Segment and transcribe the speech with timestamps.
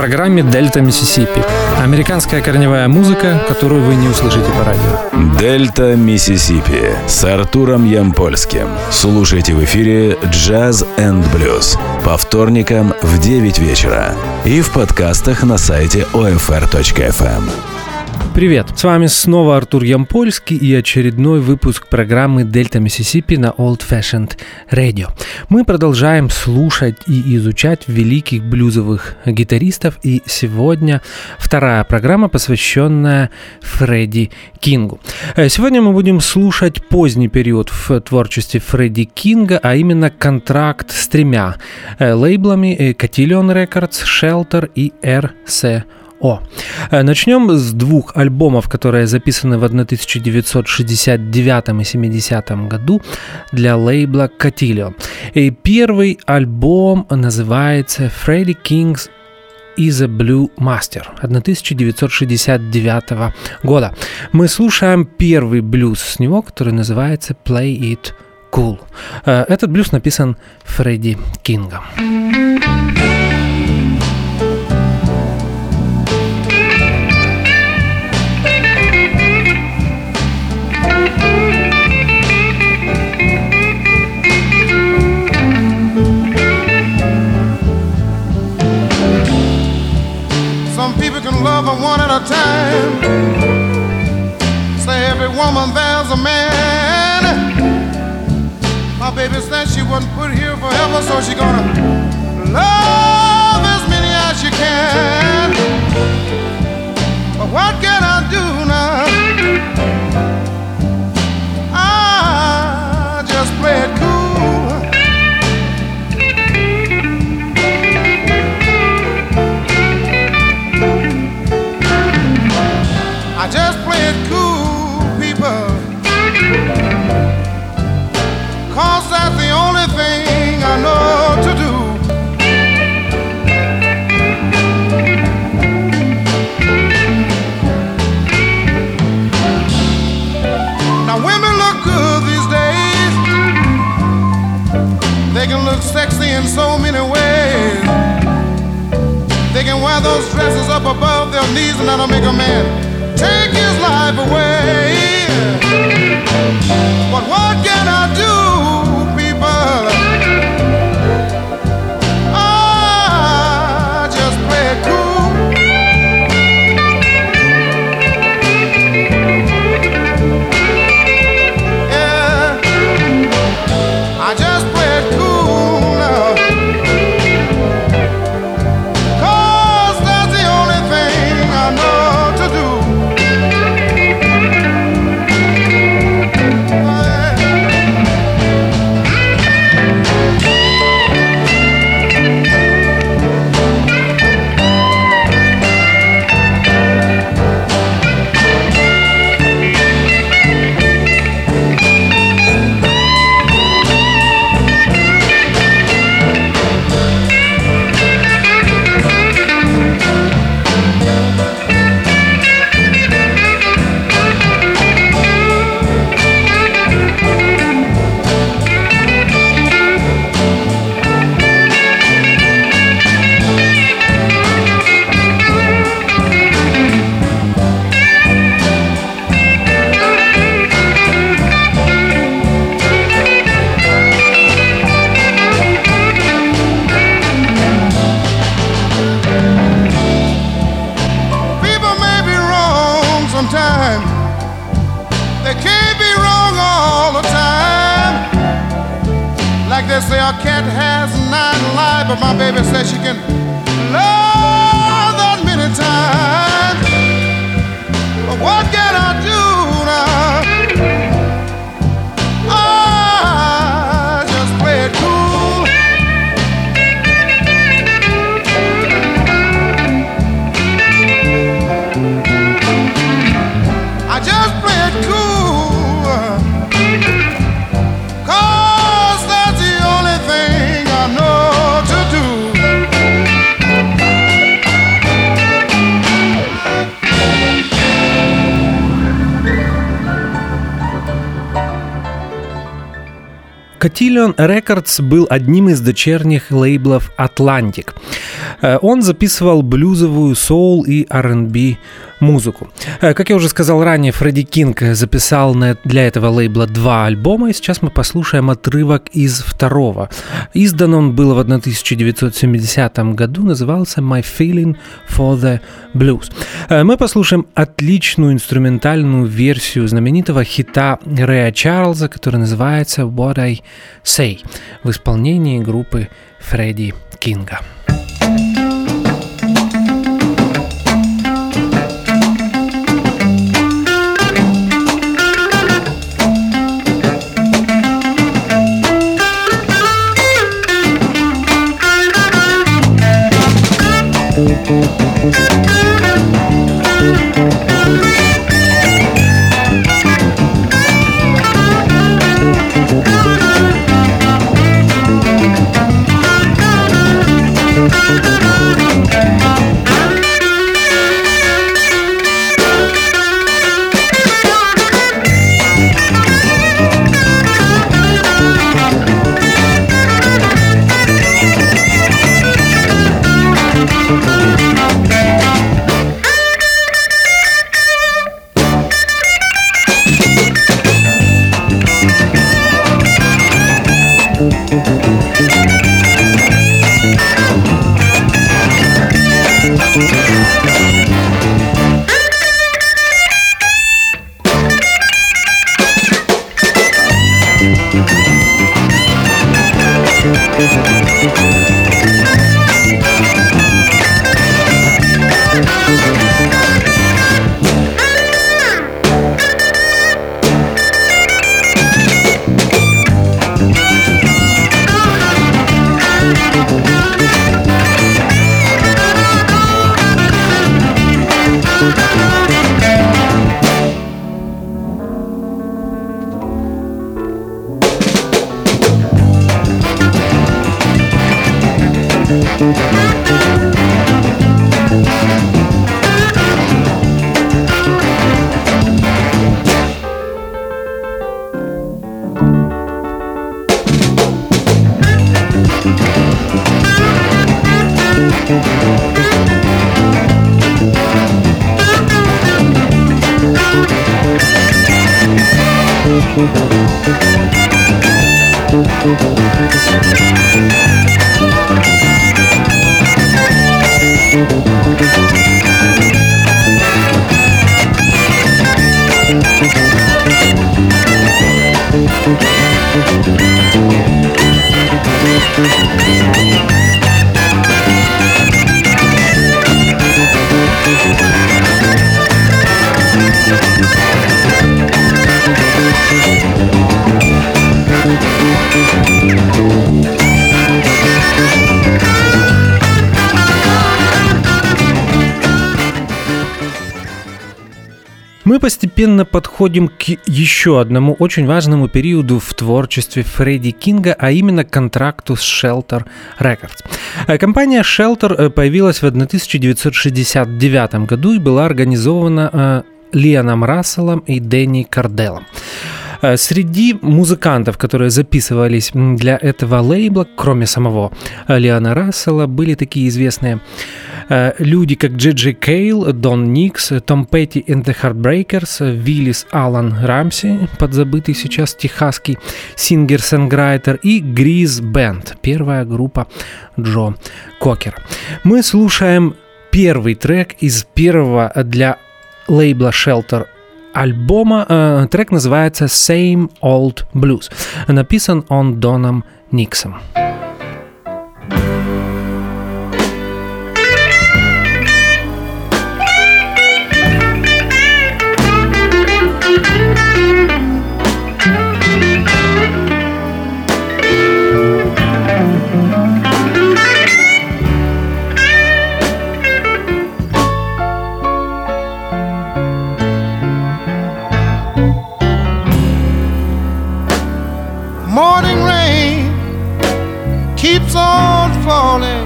[0.00, 1.44] программе «Дельта Миссисипи».
[1.78, 5.38] Американская корневая музыка, которую вы не услышите по радио.
[5.38, 8.68] «Дельта Миссисипи» с Артуром Ямпольским.
[8.90, 14.14] Слушайте в эфире «Jazz and Blues» по вторникам в 9 вечера
[14.46, 17.79] и в подкастах на сайте OFR.FM.
[18.32, 18.68] Привет!
[18.76, 24.38] С вами снова Артур Ямпольский и очередной выпуск программы «Дельта Миссисипи» на Old Fashioned
[24.70, 25.08] Radio.
[25.48, 31.02] Мы продолжаем слушать и изучать великих блюзовых гитаристов, и сегодня
[31.38, 33.30] вторая программа, посвященная
[33.62, 35.00] Фредди Кингу.
[35.34, 41.08] Э, сегодня мы будем слушать поздний период в творчестве Фредди Кинга, а именно контракт с
[41.08, 41.56] тремя
[41.98, 45.82] э, лейблами э, Cotillion Records, Shelter и RCO.
[46.20, 46.40] О,
[46.90, 53.00] э, начнем с двух альбомов, которые записаны в 1969 и 70 году
[53.52, 54.94] для лейбла Cotillion.
[55.32, 59.08] И первый альбом называется Freddie King's
[59.78, 63.94] is a Blue Master 1969 года.
[64.32, 68.12] Мы слушаем первый блюз с него, который называется Play It
[68.52, 68.78] Cool.
[69.24, 71.80] Э, этот блюз написан Фредди Кингом.
[92.10, 92.92] At a time.
[94.78, 97.22] Say every woman there's a man.
[98.98, 101.62] My baby said she wasn't put here forever, so she gonna
[102.52, 105.39] love as many as she can.
[294.00, 297.90] Cotillion Records был одним из дочерних лейблов Atlantic.
[298.62, 301.76] Э, он записывал блюзовую, соул и R&B
[302.20, 302.68] музыку.
[303.00, 307.52] Э, как я уже сказал ранее, Фредди Кинг записал для этого лейбла два альбома, и
[307.52, 310.08] сейчас мы послушаем отрывок из второго.
[310.54, 314.76] Издан он был в 1970 году, назывался «My Feeling
[315.08, 315.60] for the
[315.94, 316.30] Blues».
[316.68, 323.62] Э, мы послушаем отличную инструментальную версию знаменитого хита Рэя Чарльза, который называется «What I
[324.04, 324.40] Say»
[324.84, 326.08] в исполнении группы
[326.40, 327.60] Фредди Кинга.
[347.00, 347.69] Música
[499.00, 505.36] Постепенно подходим к еще одному очень важному периоду в творчестве Фредди Кинга, а именно контракту
[505.36, 506.04] с Shelter
[506.38, 506.84] Records.
[507.26, 514.38] Э, компания Shelter э, появилась в 1969 году и была организована э, Лианом Расселом и
[514.38, 515.46] Дэнни Карделом.
[516.36, 521.10] Среди музыкантов, которые записывались для этого лейбла, кроме самого
[521.48, 523.60] Лиана Рассела, были такие известные
[524.58, 530.68] люди, как Джи Джи Кейл, Дон Никс, Том Петти and the Heartbreakers, Виллис Алан Рамси,
[530.78, 532.38] подзабытый сейчас техасский
[532.76, 536.28] сингер-сенграйтер, и Гриз Бенд, первая группа
[536.78, 537.14] Джо
[537.60, 537.96] Кокер.
[538.44, 539.34] Мы слушаем
[539.70, 541.98] первый трек из первого для
[542.48, 543.46] лейбла Shelter
[543.92, 544.66] альбома.
[544.68, 547.50] Э, трек называется Same Old Blues.
[547.88, 549.96] Написан он Доном Никсом.
[581.70, 582.19] falling.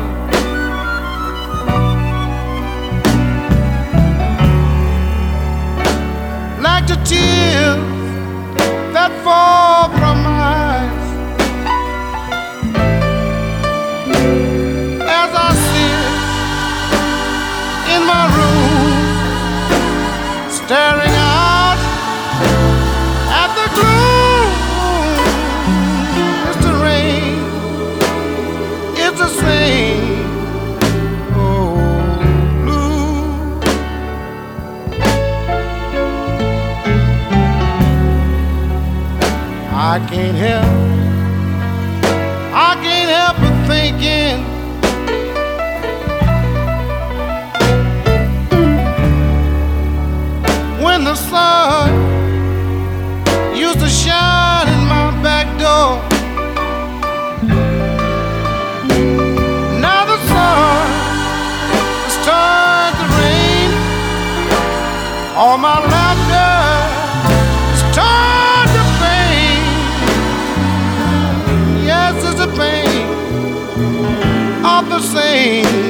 [39.95, 40.65] I can't help.
[42.53, 44.43] I can't help but thinking.
[50.83, 51.93] When the sun
[53.57, 56.03] used to shine in my back door.
[59.81, 60.89] Now the sun
[62.03, 63.71] has turned to rain
[65.39, 65.94] on my life.
[75.05, 75.84] sing.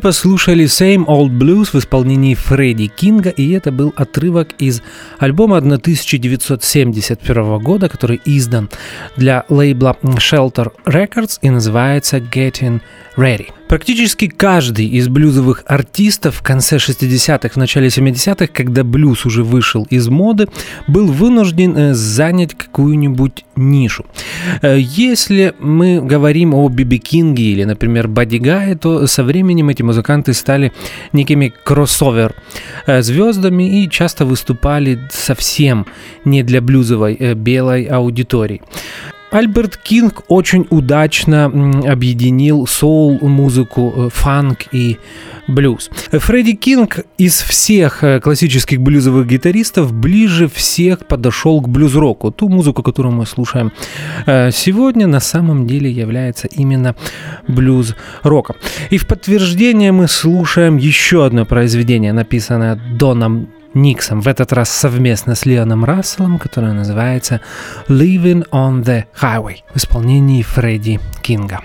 [0.00, 4.82] Послушали Same Old Blues в исполнении Фредди Кинга, и это был отрывок из
[5.18, 8.68] альбома 1971 года, который издан
[9.16, 12.80] для лейбла Shelter Records и называется Getting
[13.16, 13.52] Ready.
[13.70, 19.86] Практически каждый из блюзовых артистов в конце 60-х, в начале 70-х, когда блюз уже вышел
[19.90, 20.48] из моды,
[20.88, 24.06] был вынужден э, занять какую-нибудь нишу.
[24.62, 29.84] Э, Если мы говорим о Биби Кинге или, например, Бадди Гае, то со временем эти
[29.84, 30.72] музыканты стали
[31.12, 32.34] некими кроссовер
[32.86, 35.86] э, звездами и часто выступали совсем
[36.24, 38.62] не для блюзовой белой аудитории.
[39.30, 44.98] Альберт Кинг очень удачно объединил соул-музыку, э, фанк и
[45.46, 45.90] блюз.
[46.10, 52.32] Фредди Кинг из всех э, классических блюзовых гитаристов ближе всех подошел к блюз-року.
[52.32, 53.72] Ту музыку, которую мы слушаем
[54.26, 56.96] э, сегодня, на самом деле является именно
[57.46, 58.56] блюз-роком.
[58.90, 65.34] И в подтверждение мы слушаем еще одно произведение, написанное Доном Никсом, в этот раз совместно
[65.34, 67.40] с Леоном Расселом, которое называется
[67.88, 71.60] «Living on the Highway» в исполнении Фредди Кинга.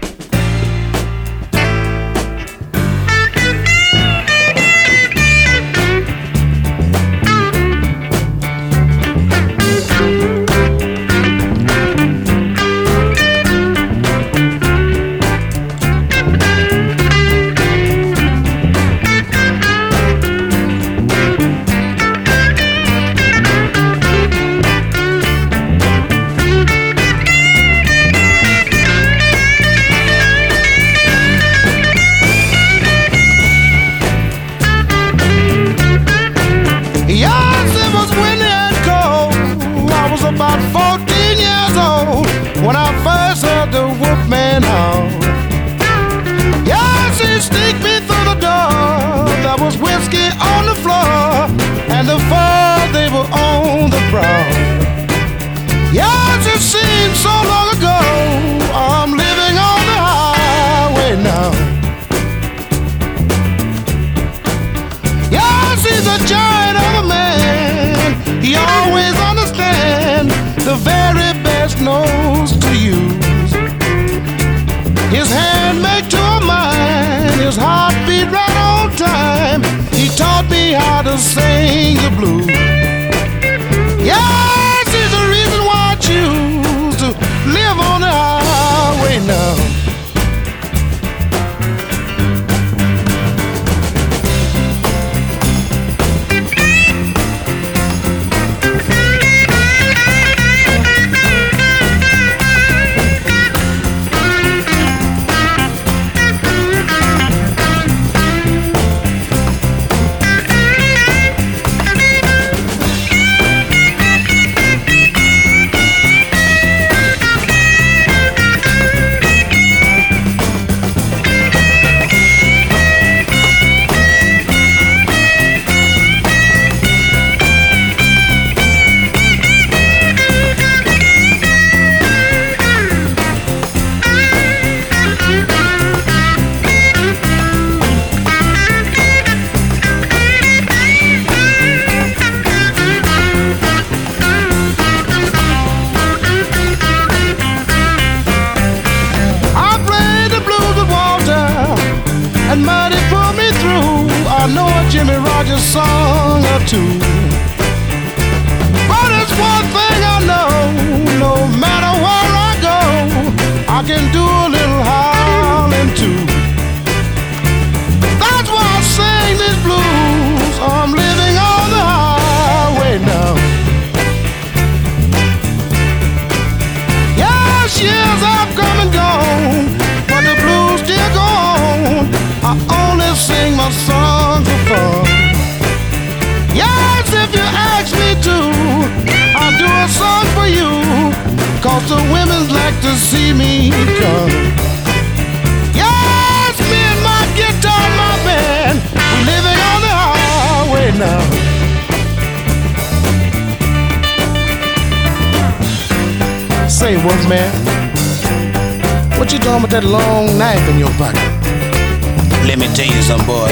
[212.47, 213.49] Let me tell you something, boy.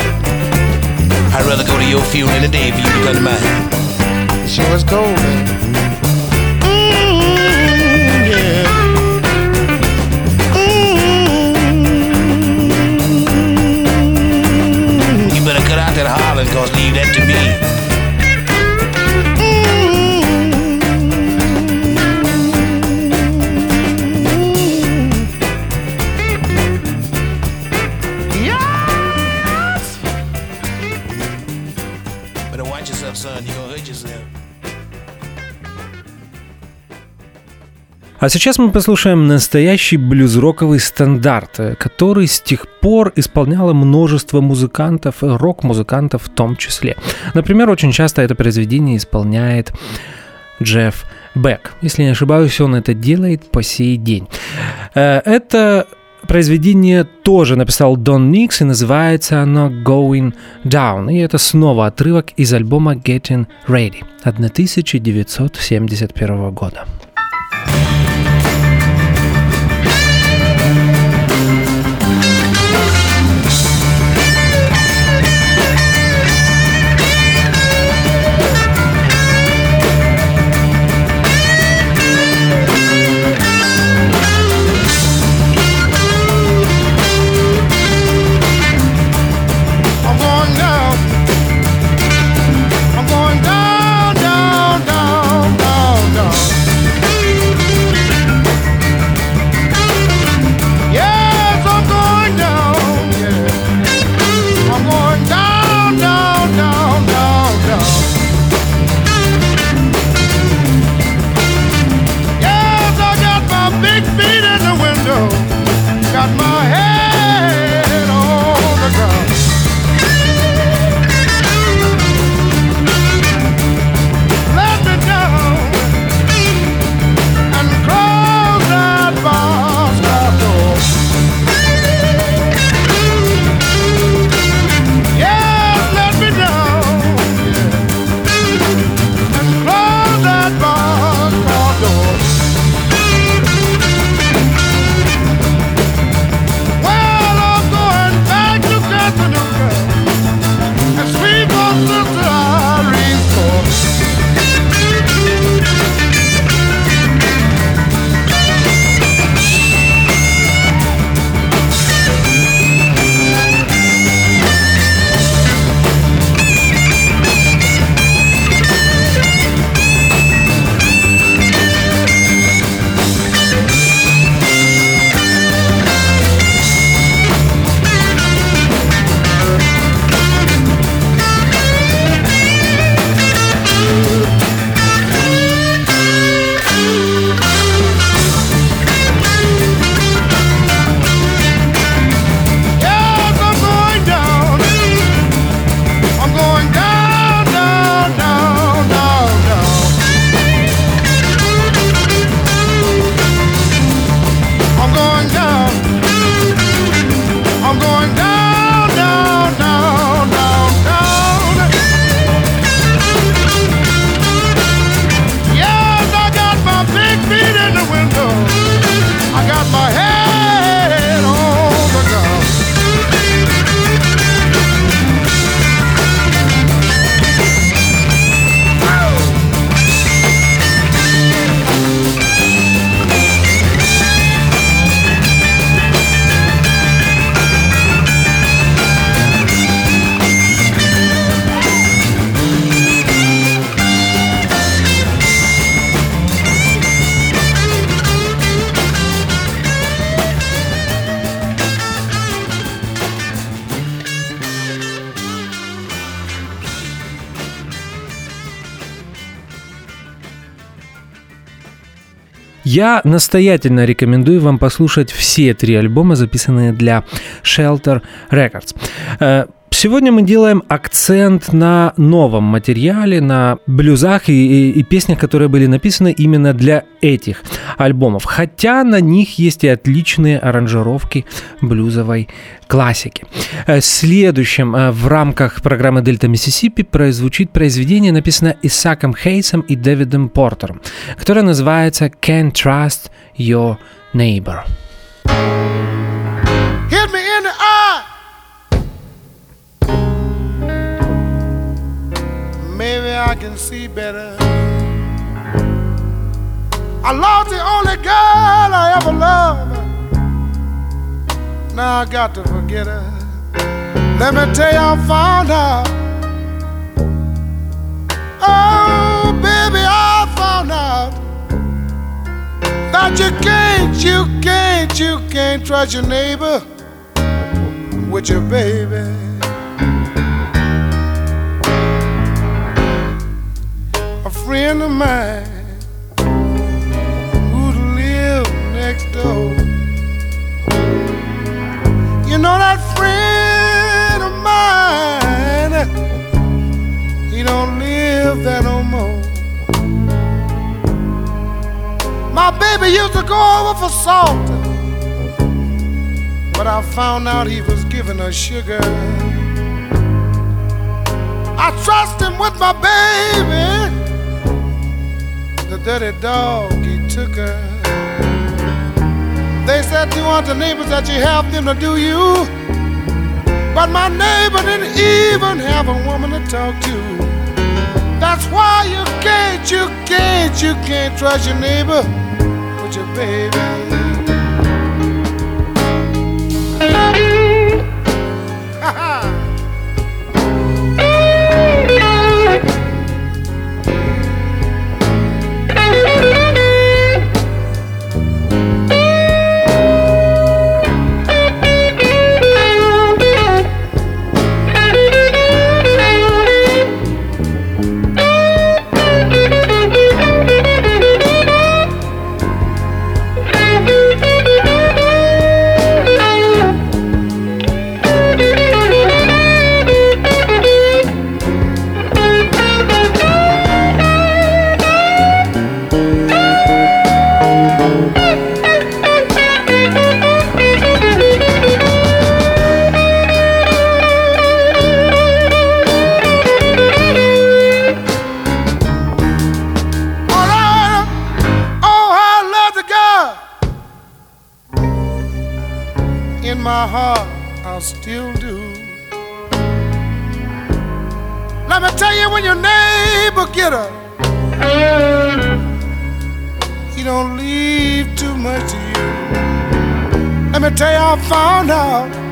[1.35, 4.47] I'd rather go to your funeral any day for you to come to mine.
[4.47, 5.47] Sure is cold, man.
[6.61, 9.73] Mm, yeah.
[14.03, 17.72] Mm, You better cut out that hollering, cause leave that to me.
[38.23, 45.23] А сейчас мы послушаем настоящий блюз-роковый стандарт, э, который с тех пор исполняло множество музыкантов,
[45.23, 46.95] э, рок-музыкантов в том числе.
[47.33, 49.73] Например, очень часто это произведение исполняет
[50.61, 51.03] Джефф
[51.35, 51.73] Бек.
[51.81, 54.29] Если не ошибаюсь, он это делает по сей день.
[54.95, 55.85] Э, Это
[56.25, 60.33] произведение тоже написал Дон Никс, и называется оно Going
[60.63, 61.11] Down.
[61.11, 66.85] И это снова отрывок из альбома Getting Ready 1971 года.
[262.73, 267.03] Я настоятельно рекомендую вам послушать все три альбома, записанные для
[267.43, 268.75] Shelter Records.
[269.73, 275.65] Сегодня мы делаем акцент на новом материале, на блюзах и, и, и песнях, которые были
[275.65, 277.41] написаны именно для этих
[277.77, 278.23] альбомов.
[278.23, 281.25] Хотя на них есть и отличные аранжировки
[281.59, 282.29] блюзовой
[282.67, 283.25] классики.
[283.65, 290.29] Э, следующим э, в рамках программы «Дельта Миссисипи» прозвучит произведение, написанное Исаком Хейсом и Дэвидом
[290.29, 290.81] Портером,
[291.17, 293.77] которое называется «Can't Trust Your
[294.13, 294.59] Neighbor».
[303.33, 304.37] I can see better.
[307.03, 309.73] I lost the only girl I ever loved.
[311.73, 313.01] Now I got to forget her.
[314.19, 315.87] Let me tell you, I found out.
[318.39, 321.13] Oh, baby, I found out
[322.91, 326.61] that you can't, you can't, you can't trust your neighbor
[328.11, 329.32] with your baby.
[334.53, 335.47] Friend of mine
[337.51, 337.63] who
[337.95, 339.49] live next door.
[342.29, 345.73] You know that friend of mine,
[347.31, 349.19] he don't live there no more.
[352.31, 354.47] My baby used to go over for salt,
[356.53, 358.81] but I found out he was giving her sugar.
[361.57, 364.12] I trust him with my baby.
[365.69, 367.73] The dirty dog, he took her.
[369.65, 372.45] They said to the neighbors that you have them to do you.
[373.73, 376.97] But my neighbor didn't even have a woman to talk to.
[378.19, 382.03] That's why you can't, you can't, you can't trust your neighbor
[382.83, 384.02] with your baby.
[461.29, 462.22] Found out.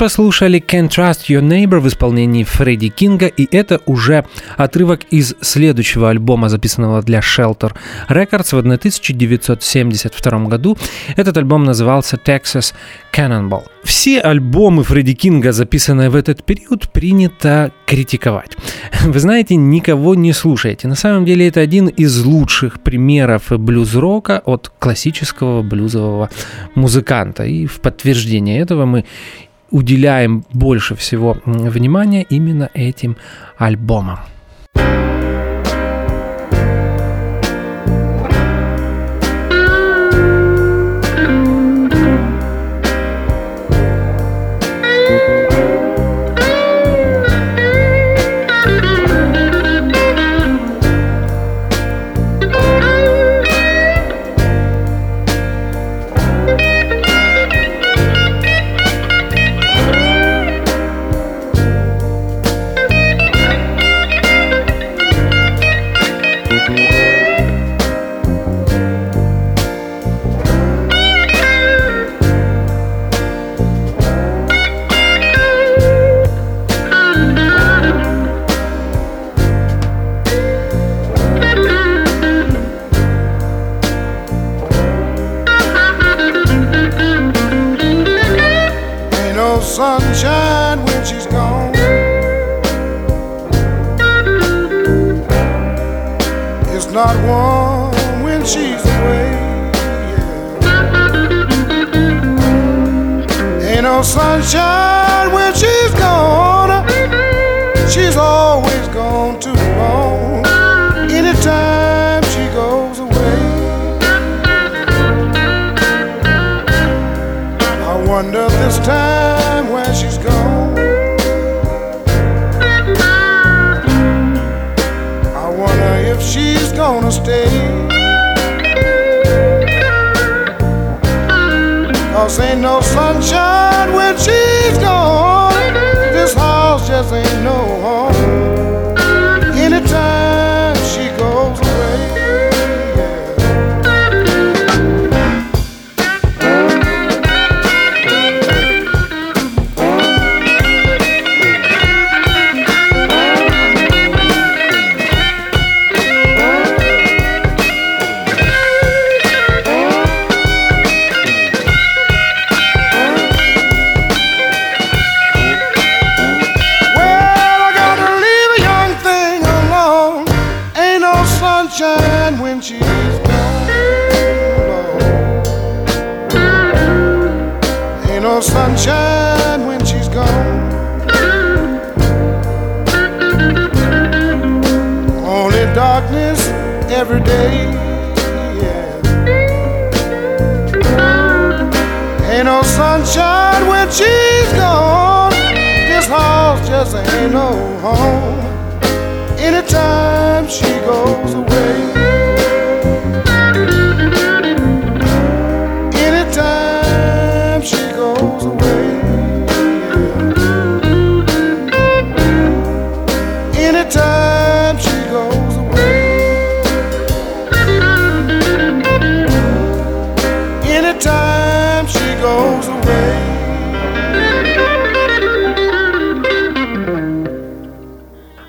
[0.00, 4.24] Послушали Can't Trust Your Neighbor в исполнении Фредди Кинга, и это уже
[4.56, 7.72] отрывок из следующего альбома, записанного для Shelter
[8.08, 10.78] Records в 1972 году.
[11.16, 12.72] Этот альбом назывался Texas
[13.12, 13.64] Cannonball.
[13.84, 18.56] Все альбомы Фредди Кинга, записанные в этот период, принято критиковать.
[19.04, 20.88] Вы знаете, никого не слушаете.
[20.88, 26.30] На самом деле это один из лучших примеров блюз-рока от классического блюзового
[26.74, 27.44] музыканта.
[27.44, 29.04] И в подтверждение этого мы
[29.70, 33.16] уделяем больше всего внимания именно этим
[33.56, 34.18] альбомам.
[104.00, 106.88] no sunshine when she's gone.
[107.90, 110.46] She's always gone too long.
[111.10, 113.40] Anytime she goes away,
[117.92, 120.78] I wonder this time where she's gone.
[125.44, 127.50] I wonder if she's gonna stay.
[132.14, 133.69] Cause ain't no sunshine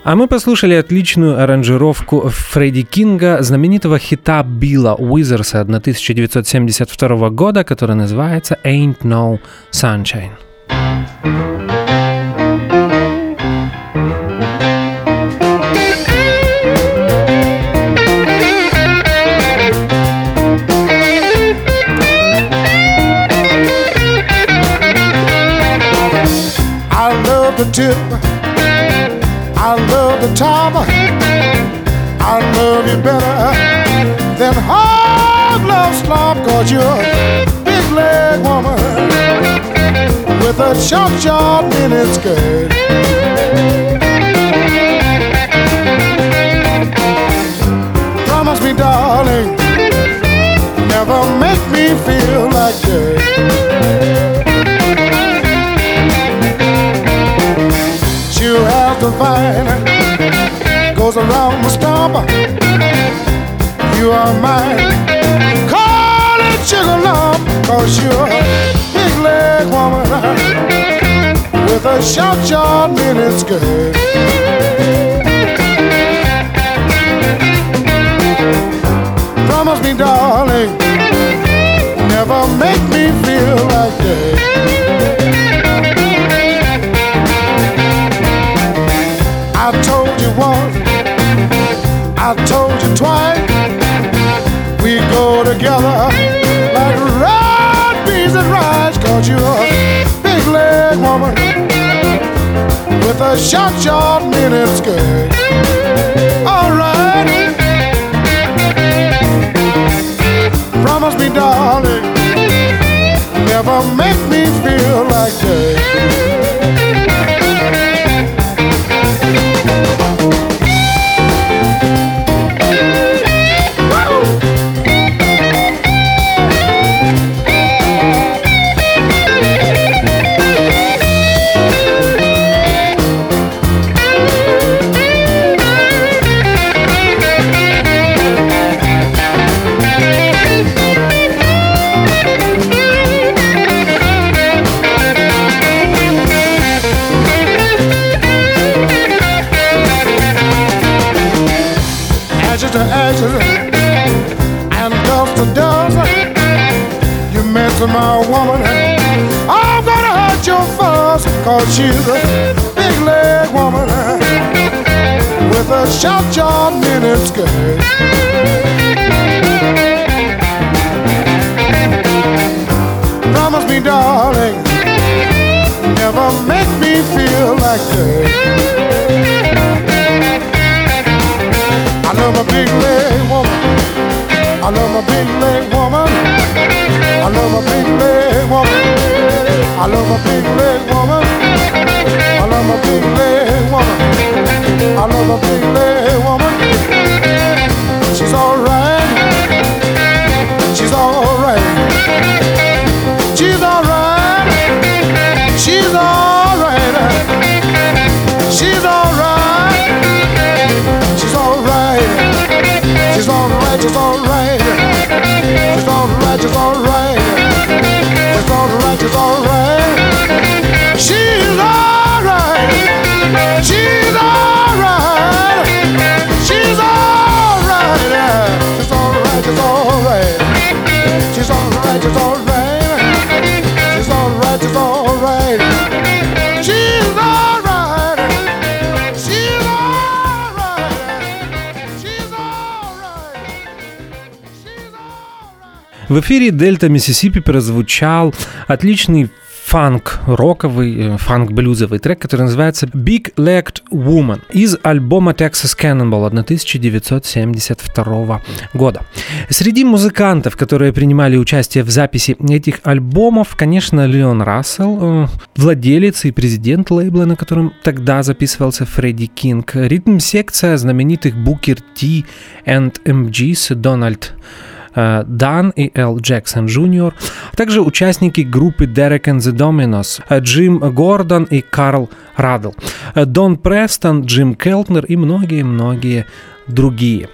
[0.04, 8.58] А мы послушали отличную аранжировку Фредди Кинга знаменитого хита Билла Уизерса 1972 года, который называется
[8.64, 9.40] «Ain't No
[9.72, 10.32] Sunshine».
[27.72, 28.31] tip I love the
[30.36, 30.74] top.
[32.24, 33.54] I love you better
[34.38, 36.38] than hard love slop.
[36.46, 38.78] Cause you're a big leg woman
[40.44, 42.72] with a short, short mini skirt.
[48.28, 49.56] Promise me, darling,
[50.88, 53.22] never make me feel like dirt.
[58.42, 60.11] you have to find
[61.14, 62.14] goes around the stump.
[63.98, 64.78] You are mine.
[65.70, 68.42] Call it sugar lump, cause you're a
[68.94, 70.08] big leg woman
[71.66, 72.98] with a short, short
[73.40, 73.96] skirt.
[79.48, 80.78] Promise me, darling,
[82.08, 84.52] never make me feel like that.
[89.56, 90.01] I told
[92.24, 93.42] I told you twice.
[94.84, 96.06] We go together
[96.78, 101.34] like red beans and rice, cause you're a big leg woman
[103.02, 105.32] with a short, short minute skirt.
[106.46, 107.56] Alright.
[110.84, 112.04] Promise me, darling,
[113.50, 116.31] never make me feel like that.
[161.72, 162.20] She's a
[162.76, 163.88] big leg woman
[165.52, 167.48] with a short, short minute skirt.
[173.34, 174.62] Promise me, darling,
[175.96, 178.42] never make me feel like that.
[182.04, 183.60] I love a big leg woman.
[184.62, 186.10] I love a big leg woman.
[187.24, 189.31] I love a big leg woman.
[189.80, 191.24] I love a big leg woman.
[191.24, 193.98] I love a big leg woman.
[194.98, 196.54] I love a big leg woman.
[198.16, 199.18] She's alright.
[200.76, 202.31] She's alright.
[246.12, 248.36] В эфире Дельта Миссисипи прозвучал
[248.68, 249.30] отличный
[249.64, 258.42] фанк-роковый, э, фанк-блюзовый трек, который называется Big Legged Woman из альбома Texas Cannonball 1972
[258.74, 259.06] года.
[259.50, 266.32] Среди музыкантов, которые принимали участие в записи этих альбомов, конечно, Леон Рассел, э, владелец и
[266.32, 272.26] президент лейбла, на котором тогда записывался Фредди Кинг, ритм-секция знаменитых Букер Ти
[272.66, 274.34] and MGs Дональд
[274.94, 277.14] Дан и Эл Джексон Junior,
[277.52, 282.76] а также участники группы Derek and the Dominos, э, Джим Гордон и Карл Радл,
[283.16, 286.26] э, Дон Престон, Джим Келтнер и многие-многие
[286.68, 287.30] другие.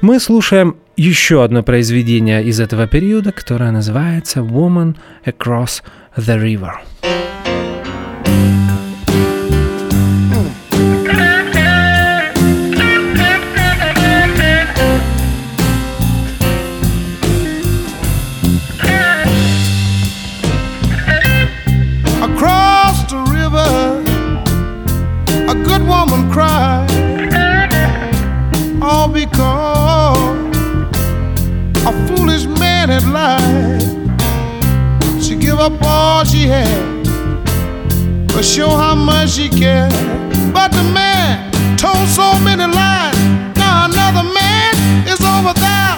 [0.00, 5.82] Мы слушаем еще одно произведение из этого периода, которое называется Woman Across
[6.16, 6.72] the River.
[11.04, 11.41] across
[25.82, 26.88] woman cried,
[28.80, 30.16] all because
[31.86, 33.82] a foolish man had lied.
[35.22, 37.04] She give up all she had,
[38.28, 39.92] but show how much she cared.
[40.52, 43.16] But the man told so many lies.
[43.56, 44.74] Now another man
[45.06, 45.96] is over there.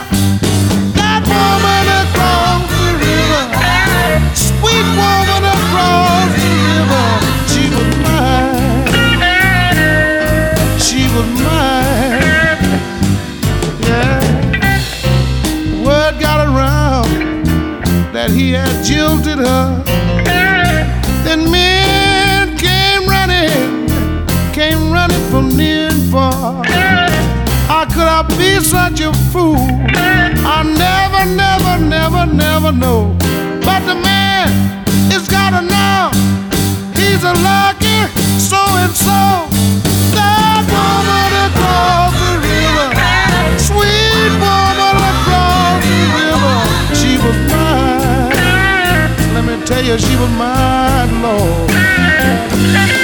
[0.99, 3.45] That woman across the river.
[4.35, 6.24] Sweet woman across
[18.45, 19.83] he had jilted her.
[21.25, 23.87] Then men came running,
[24.53, 26.63] came running from near and far.
[27.71, 29.57] How could I be such a fool?
[30.57, 33.17] I never, never, never, never know.
[33.69, 34.49] But the man
[35.11, 36.11] is gotta know
[36.99, 37.99] he's a lucky
[38.51, 39.21] so and so.
[40.17, 42.89] That woman across the river,
[43.69, 44.84] sweet woman
[49.67, 53.04] tell you, she was mine, Lord.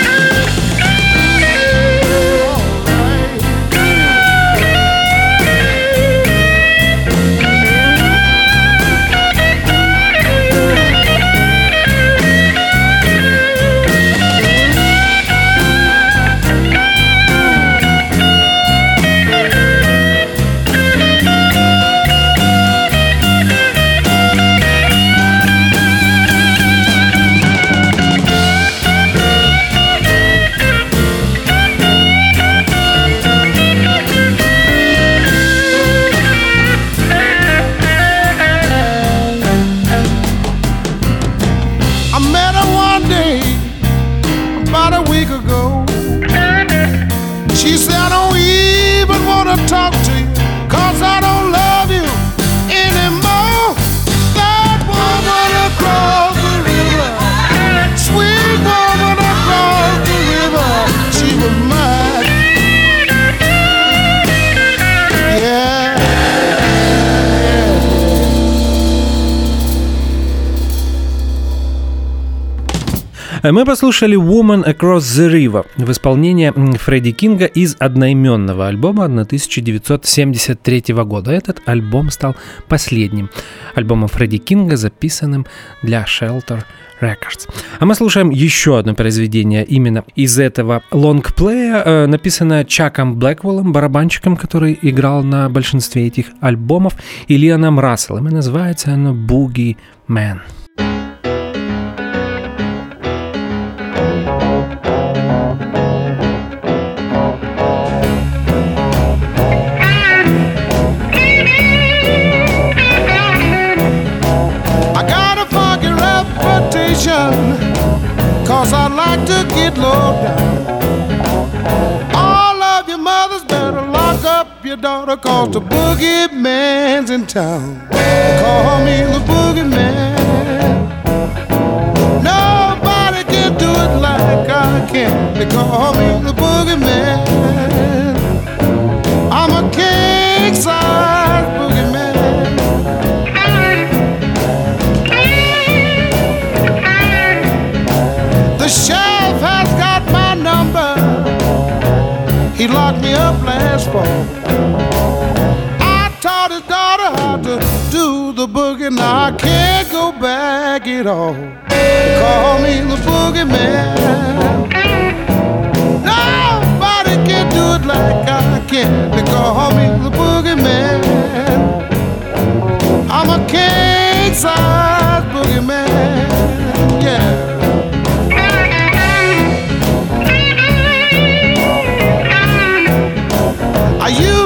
[73.42, 81.32] Мы послушали Woman Across the River в исполнении Фредди Кинга из одноименного альбома 1973 года.
[81.32, 82.36] Этот альбом стал
[82.68, 83.30] последним
[83.74, 85.46] альбомом Фредди Кинга, записанным
[85.82, 86.64] для Shelter
[87.00, 87.48] Records.
[87.78, 94.36] А мы слушаем еще одно произведение именно из этого лонгплея, э, написанное Чаком Блэквеллом, барабанщиком,
[94.36, 96.94] который играл на большинстве этих альбомов,
[97.26, 98.28] и Лианом Расселом.
[98.28, 99.78] И называется оно «Boogie
[100.08, 100.40] Man».
[119.70, 120.66] Get low down.
[122.14, 127.80] All of your mothers better lock up your daughter, cause the boogie man's in town.
[127.90, 130.16] Call me the boogie man.
[132.22, 135.34] Nobody can do it like I can.
[135.34, 136.80] They call me the boogie
[153.80, 154.04] last fall.
[155.80, 158.90] I taught his daughter how to do the boogie.
[158.94, 161.34] Now I can't go back at all.
[161.68, 164.68] They call me the boogie man.
[166.04, 169.10] Nobody can do it like I can.
[169.12, 171.00] They call me the boogie man.
[173.10, 177.02] I'm a king size boogie man.
[177.02, 177.59] Yeah.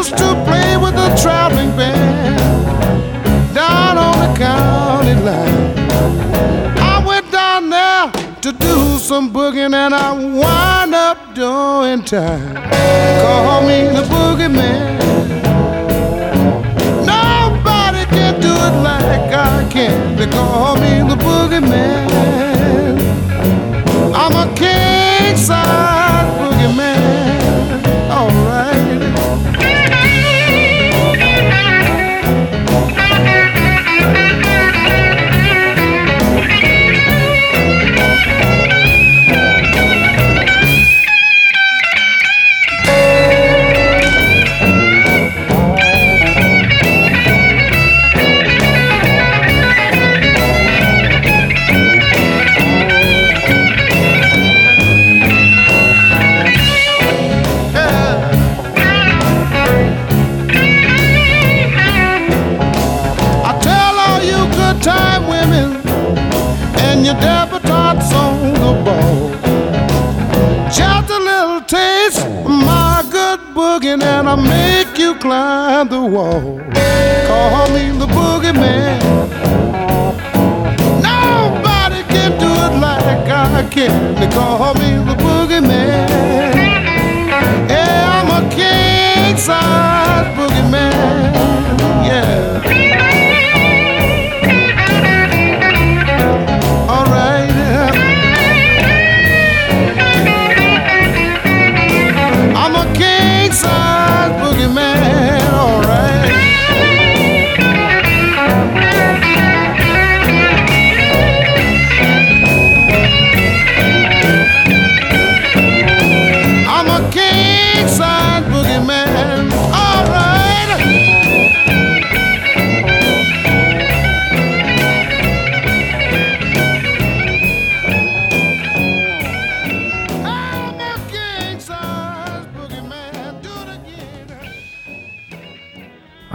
[0.05, 2.37] Used to play with a traveling band
[3.55, 5.79] down on the county line.
[6.79, 12.55] I went down there to do some booging and I wind up doing time.
[13.23, 14.99] Call me the boogie man.
[17.07, 20.17] Nobody can do it like I can.
[20.17, 22.11] They call me the boogie man.
[24.15, 26.54] I'm a king size
[74.03, 76.59] and I'll make you climb the wall.
[77.29, 79.01] Call me the boogeyman.
[81.03, 84.15] Nobody can do it like I can.
[84.17, 86.55] They call me the boogeyman.
[87.69, 89.84] Yeah, I'm a king size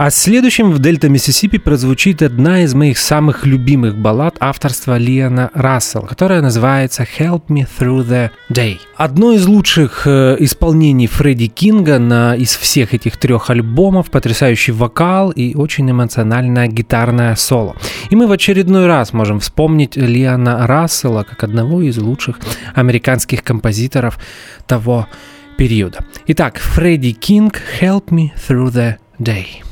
[0.02, 6.06] А следующим в Дельта Миссисипи прозвучит одна из моих самых любимых баллад авторства Лиана Рассел,
[6.06, 8.78] которая называется «Help Me Through the Day».
[8.96, 15.32] Одно из лучших э, исполнений Фредди Кинга на, из всех этих трех альбомов, потрясающий вокал
[15.32, 17.76] и очень эмоциональное гитарное соло.
[18.08, 22.38] И мы в очередной раз можем вспомнить Лиана Рассела как одного из лучших
[22.74, 24.18] американских композиторов
[24.66, 25.08] того
[25.58, 25.98] периода.
[26.26, 29.69] Итак, Фредди Кинг «Help Me Through the Day».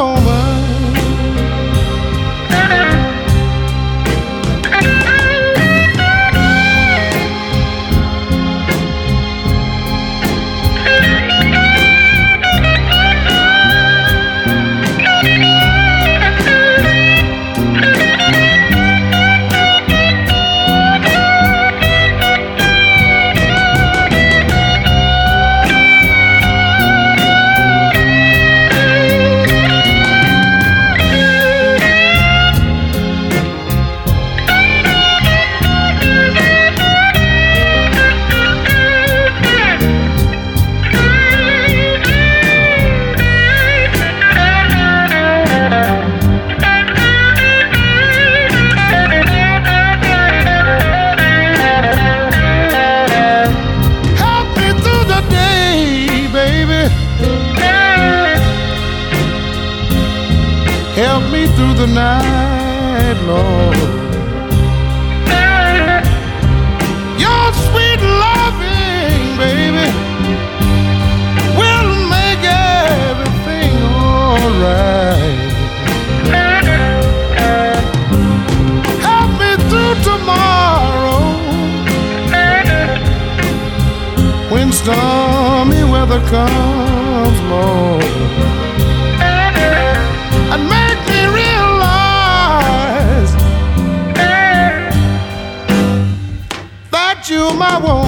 [0.00, 0.27] Oh.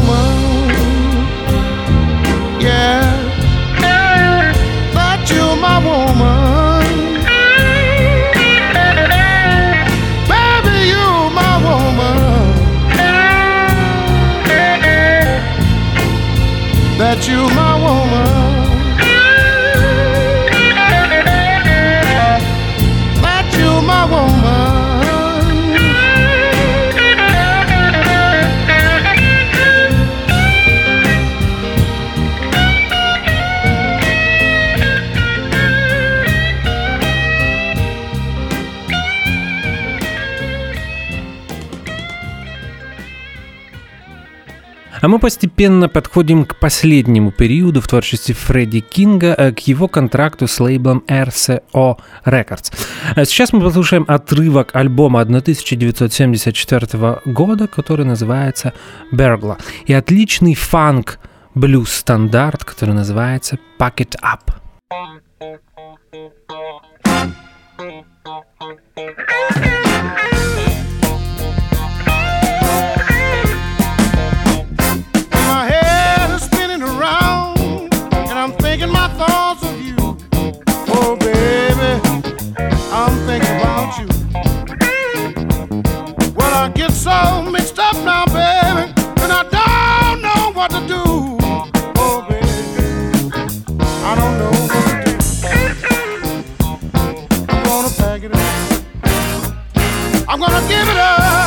[0.07, 0.68] woman.
[2.61, 3.20] Yeah.
[45.01, 50.46] А мы постепенно подходим к последнему периоду в творчестве Фредди Кинга, э, к его контракту
[50.46, 51.96] с лейблом RCO
[52.26, 52.72] Records.
[53.16, 58.74] Э, сейчас мы послушаем отрывок альбома 1974 года, который называется
[59.12, 61.18] «Bergla», и отличный фанк
[61.55, 64.40] блюз-стандарт, который называется «Pack It Up».
[68.96, 69.70] Thank you.
[87.51, 88.93] mixed up now, baby,
[89.23, 91.03] and I don't know what to do.
[91.97, 92.47] Oh, baby,
[94.05, 95.16] I don't know what to do.
[97.49, 98.33] I'm gonna pack it.
[100.29, 101.39] I'm gonna give it up.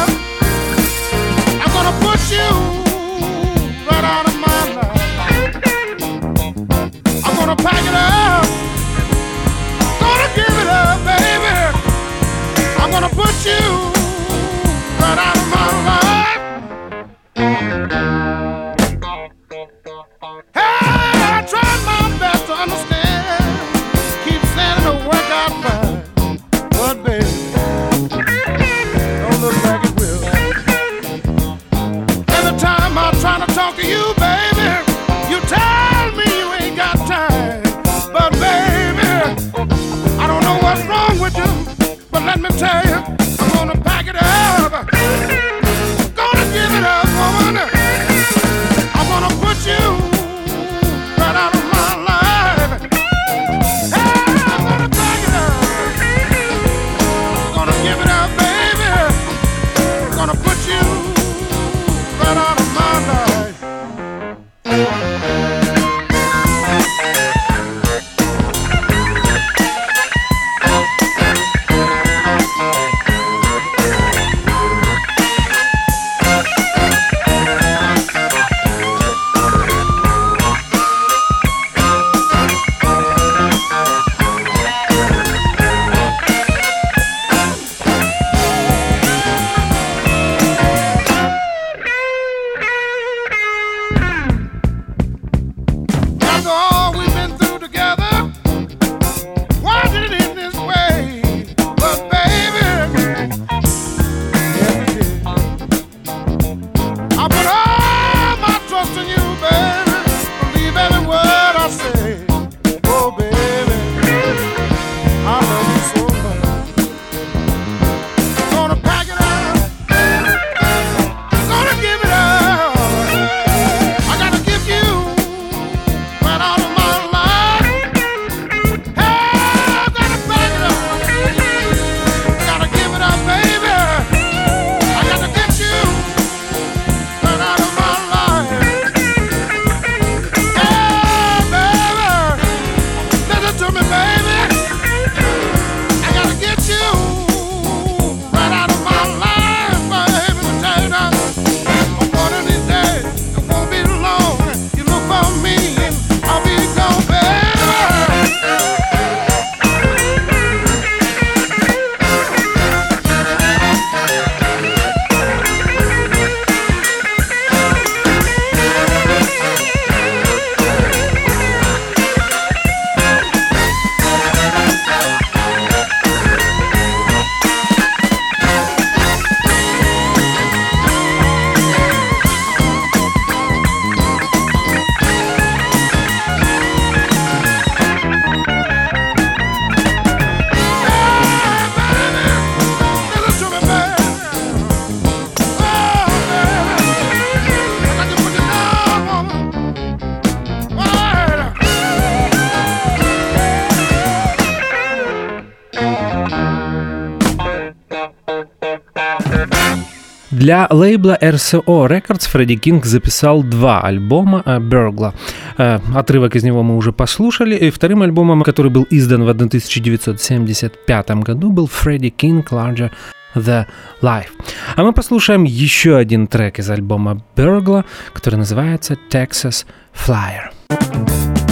[210.44, 215.14] Для лейбла RCO Records Фредди Кинг записал два альбома Burgla.
[215.58, 217.56] Э, отрывок из него мы уже послушали.
[217.56, 222.92] И вторым альбомом, который был издан в 1975 году, был Фредди Кинг Larger
[223.36, 223.68] The
[224.02, 224.32] Life.
[224.76, 230.52] А мы послушаем еще один трек из альбома Burgla, который называется Texas Flyer.
[230.70, 231.43] Chrissy,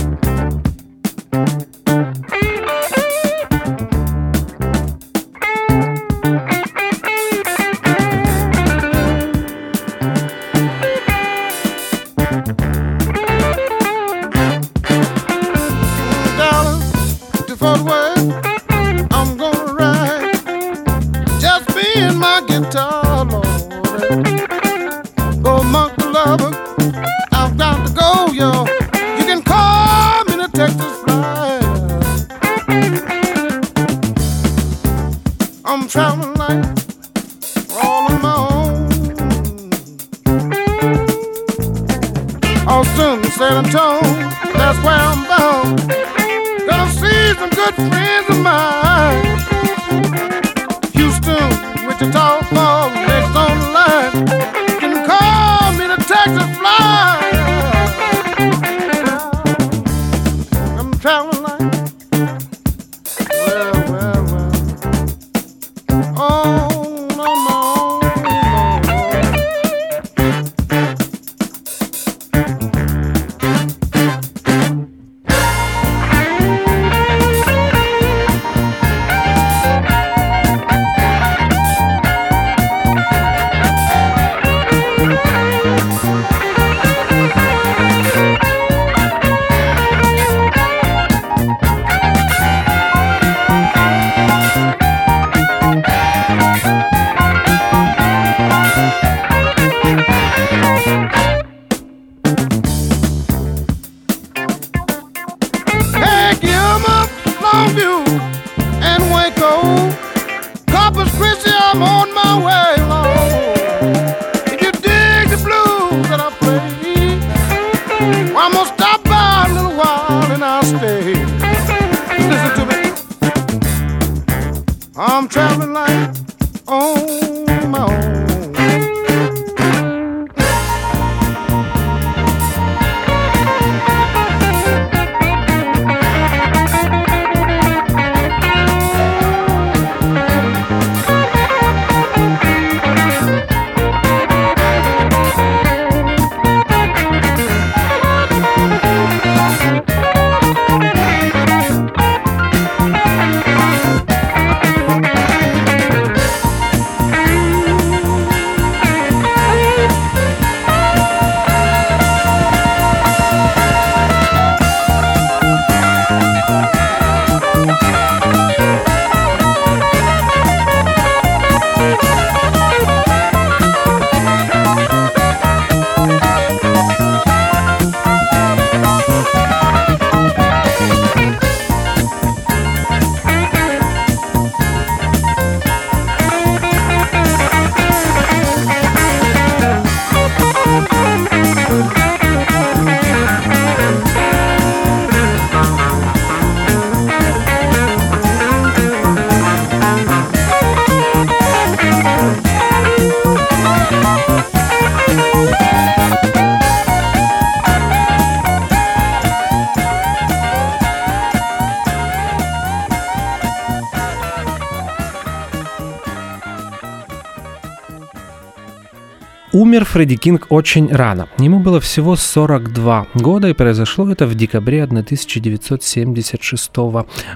[219.71, 221.29] Умер Фредди Кинг очень рано.
[221.37, 226.71] Ему было всего 42 года, и произошло это в декабре 1976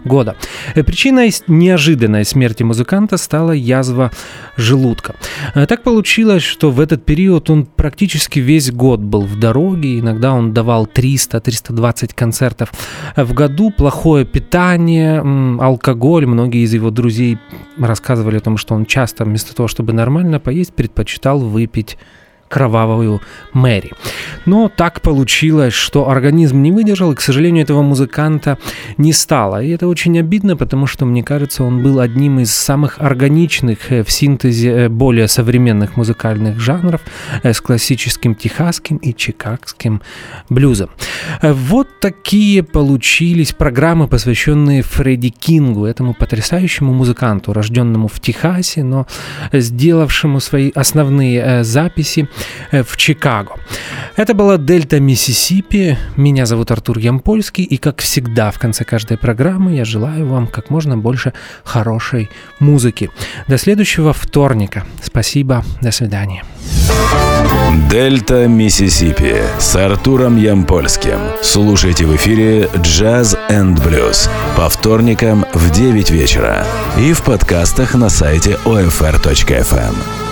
[0.03, 0.35] года.
[0.75, 4.11] Э, причиной неожиданной смерти музыканта стала язва
[4.57, 5.15] желудка.
[5.53, 10.33] Э, так получилось, что в этот период он практически весь год был в дороге, иногда
[10.33, 12.73] он давал 300-320 концертов
[13.15, 15.21] в году, плохое питание,
[15.61, 16.25] алкоголь.
[16.25, 17.37] Многие из его друзей
[17.77, 21.97] рассказывали о том, что он часто вместо того, чтобы нормально поесть, предпочитал выпить
[22.55, 23.91] кровавую Мэри.
[24.45, 28.57] Но так получилось, что организм не выдержал, и, к сожалению, этого музыканта
[28.97, 29.61] не стало.
[29.61, 34.03] И это очень обидно, потому что, мне кажется, он был одним из самых органичных э,
[34.03, 37.01] в синтезе э, более современных музыкальных жанров
[37.43, 40.01] э, с классическим техасским и чикагским
[40.49, 40.89] блюзом.
[41.41, 49.07] Вот такие получились программы, посвященные Фредди Кингу, этому потрясающему музыканту, рожденному в Техасе, но
[49.51, 52.29] сделавшему свои основные записи
[52.71, 53.53] в Чикаго.
[54.15, 55.97] Это была Дельта Миссисипи.
[56.15, 57.63] Меня зовут Артур Ямпольский.
[57.63, 61.33] И, как всегда, в конце каждой программы я желаю вам как можно больше
[61.63, 62.29] хорошей
[62.59, 63.09] музыки.
[63.47, 64.85] До следующего вторника.
[65.01, 65.63] Спасибо.
[65.81, 66.43] До свидания.
[67.89, 71.19] Дельта Миссисипи с Артуром Ямпольским.
[71.41, 76.65] Слушайте в эфире Jazz and Blues по вторникам в 9 вечера
[76.97, 80.24] и в подкастах на сайте OFR.FM.